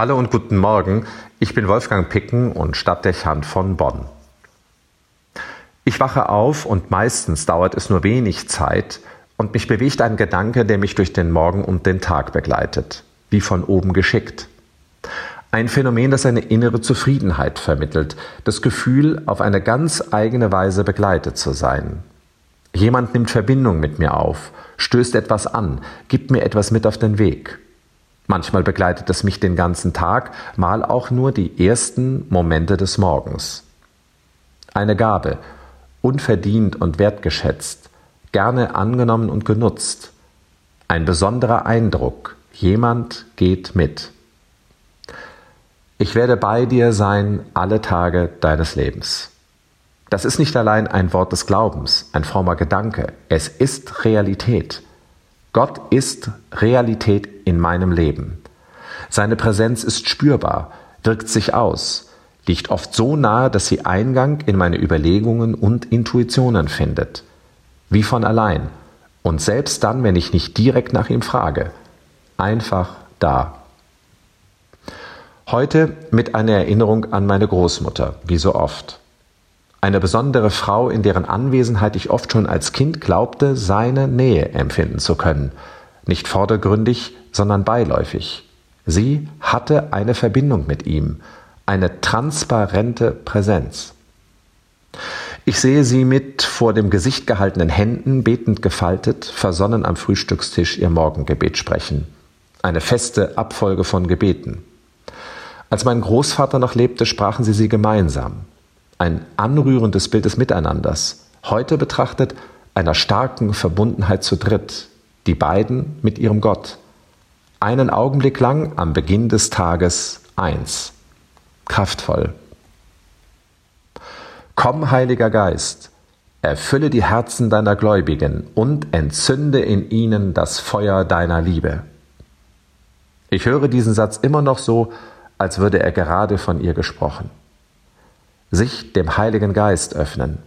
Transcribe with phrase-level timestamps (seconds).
[0.00, 1.04] Hallo und guten Morgen,
[1.40, 4.06] ich bin Wolfgang Picken und Stadtdechant von Bonn.
[5.84, 9.00] Ich wache auf und meistens dauert es nur wenig Zeit
[9.36, 13.42] und mich bewegt ein Gedanke, der mich durch den Morgen und den Tag begleitet, wie
[13.42, 14.48] von oben geschickt.
[15.50, 21.36] Ein Phänomen, das eine innere Zufriedenheit vermittelt, das Gefühl, auf eine ganz eigene Weise begleitet
[21.36, 22.02] zu sein.
[22.72, 27.18] Jemand nimmt Verbindung mit mir auf, stößt etwas an, gibt mir etwas mit auf den
[27.18, 27.58] Weg.
[28.30, 33.64] Manchmal begleitet es mich den ganzen Tag, mal auch nur die ersten Momente des Morgens.
[34.72, 35.38] Eine Gabe,
[36.00, 37.90] unverdient und wertgeschätzt,
[38.30, 40.12] gerne angenommen und genutzt.
[40.86, 44.12] Ein besonderer Eindruck, jemand geht mit.
[45.98, 49.32] Ich werde bei dir sein alle Tage deines Lebens.
[50.08, 54.84] Das ist nicht allein ein Wort des Glaubens, ein frommer Gedanke, es ist Realität.
[55.52, 58.42] Gott ist Realität in meinem Leben.
[59.08, 60.72] Seine Präsenz ist spürbar,
[61.02, 62.10] wirkt sich aus,
[62.46, 67.24] liegt oft so nahe, dass sie Eingang in meine Überlegungen und Intuitionen findet.
[67.88, 68.68] Wie von allein.
[69.22, 71.72] Und selbst dann, wenn ich nicht direkt nach ihm frage.
[72.36, 73.54] Einfach da.
[75.50, 79.00] Heute mit einer Erinnerung an meine Großmutter, wie so oft.
[79.80, 84.98] Eine besondere Frau, in deren Anwesenheit ich oft schon als Kind glaubte, seine Nähe empfinden
[84.98, 85.52] zu können.
[86.06, 88.48] Nicht vordergründig, sondern beiläufig.
[88.86, 91.20] Sie hatte eine Verbindung mit ihm,
[91.66, 93.94] eine transparente Präsenz.
[95.44, 100.90] Ich sehe sie mit vor dem Gesicht gehaltenen Händen, betend gefaltet, versonnen am Frühstückstisch ihr
[100.90, 102.06] Morgengebet sprechen.
[102.62, 104.64] Eine feste Abfolge von Gebeten.
[105.70, 108.44] Als mein Großvater noch lebte, sprachen sie sie gemeinsam
[109.00, 111.24] ein anrührendes Bild des Miteinanders.
[111.44, 112.34] Heute betrachtet
[112.74, 114.88] einer starken Verbundenheit zu dritt,
[115.26, 116.76] die beiden mit ihrem Gott.
[117.60, 120.92] Einen Augenblick lang am Beginn des Tages eins.
[121.66, 122.34] Kraftvoll.
[124.56, 125.90] Komm, Heiliger Geist,
[126.42, 131.84] erfülle die Herzen deiner Gläubigen und entzünde in ihnen das Feuer deiner Liebe.
[133.28, 134.92] Ich höre diesen Satz immer noch so,
[135.38, 137.30] als würde er gerade von ihr gesprochen
[138.50, 140.38] sich dem Heiligen Geist öffnen,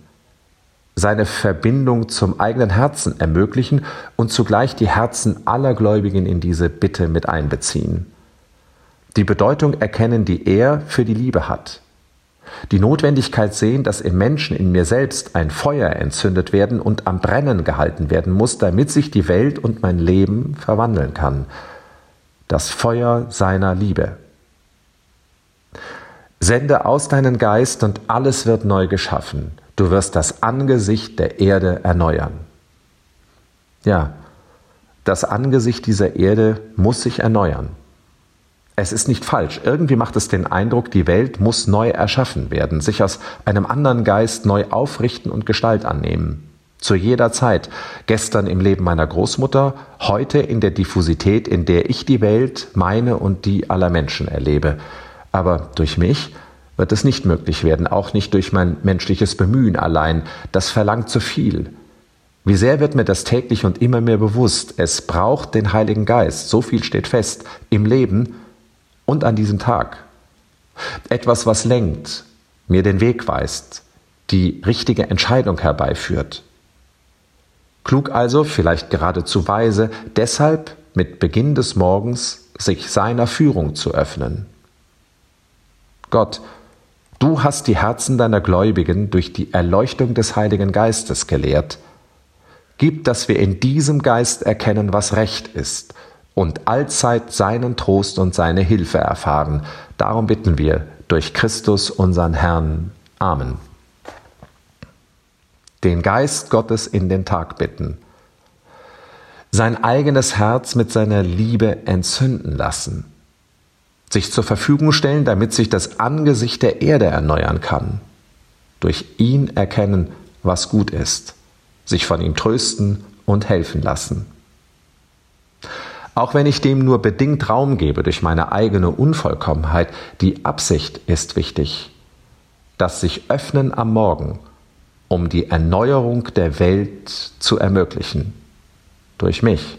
[0.95, 7.07] seine Verbindung zum eigenen Herzen ermöglichen und zugleich die Herzen aller Gläubigen in diese Bitte
[7.07, 8.07] mit einbeziehen.
[9.15, 11.81] Die Bedeutung erkennen, die er für die Liebe hat.
[12.71, 17.19] Die Notwendigkeit sehen, dass im Menschen, in mir selbst, ein Feuer entzündet werden und am
[17.19, 21.45] Brennen gehalten werden muss, damit sich die Welt und mein Leben verwandeln kann.
[22.47, 24.17] Das Feuer seiner Liebe.
[26.39, 29.51] Sende aus deinen Geist und alles wird neu geschaffen.
[29.75, 32.33] Du wirst das Angesicht der Erde erneuern.
[33.83, 34.13] Ja,
[35.03, 37.69] das Angesicht dieser Erde muss sich erneuern.
[38.75, 39.61] Es ist nicht falsch.
[39.63, 44.03] Irgendwie macht es den Eindruck, die Welt muss neu erschaffen werden, sich aus einem anderen
[44.03, 46.49] Geist neu aufrichten und Gestalt annehmen.
[46.79, 47.69] Zu jeder Zeit.
[48.07, 53.17] Gestern im Leben meiner Großmutter, heute in der Diffusität, in der ich die Welt, meine
[53.17, 54.77] und die aller Menschen erlebe.
[55.31, 56.33] Aber durch mich
[56.77, 60.23] wird es nicht möglich werden, auch nicht durch mein menschliches Bemühen allein.
[60.51, 61.69] Das verlangt zu viel.
[62.45, 66.49] Wie sehr wird mir das täglich und immer mehr bewusst, es braucht den Heiligen Geist,
[66.49, 68.35] so viel steht fest, im Leben
[69.05, 69.97] und an diesem Tag.
[71.09, 72.25] Etwas, was lenkt,
[72.67, 73.83] mir den Weg weist,
[74.31, 76.43] die richtige Entscheidung herbeiführt.
[77.83, 84.45] Klug also, vielleicht geradezu weise, deshalb mit Beginn des Morgens sich seiner Führung zu öffnen.
[86.09, 86.41] Gott,
[87.23, 91.79] du hast die Herzen deiner Gläubigen durch die Erleuchtung des Heiligen Geistes gelehrt.
[92.77, 95.93] Gib, dass wir in diesem Geist erkennen, was recht ist
[96.33, 99.65] und allzeit seinen Trost und seine Hilfe erfahren.
[99.97, 102.91] Darum bitten wir durch Christus unseren Herrn.
[103.19, 103.57] Amen.
[105.85, 107.99] Den Geist Gottes in den Tag bitten.
[109.49, 113.12] Sein eigenes Herz mit seiner Liebe entzünden lassen
[114.13, 117.99] sich zur Verfügung stellen, damit sich das Angesicht der Erde erneuern kann.
[118.79, 120.09] Durch ihn erkennen,
[120.43, 121.35] was gut ist,
[121.83, 124.25] sich von ihm trösten und helfen lassen.
[126.15, 129.89] Auch wenn ich dem nur bedingt Raum gebe durch meine eigene Unvollkommenheit,
[130.21, 131.89] die Absicht ist wichtig.
[132.77, 134.39] Das sich öffnen am Morgen,
[135.07, 138.33] um die Erneuerung der Welt zu ermöglichen.
[139.17, 139.77] Durch mich.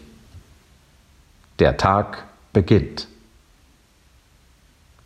[1.61, 3.07] Der Tag beginnt.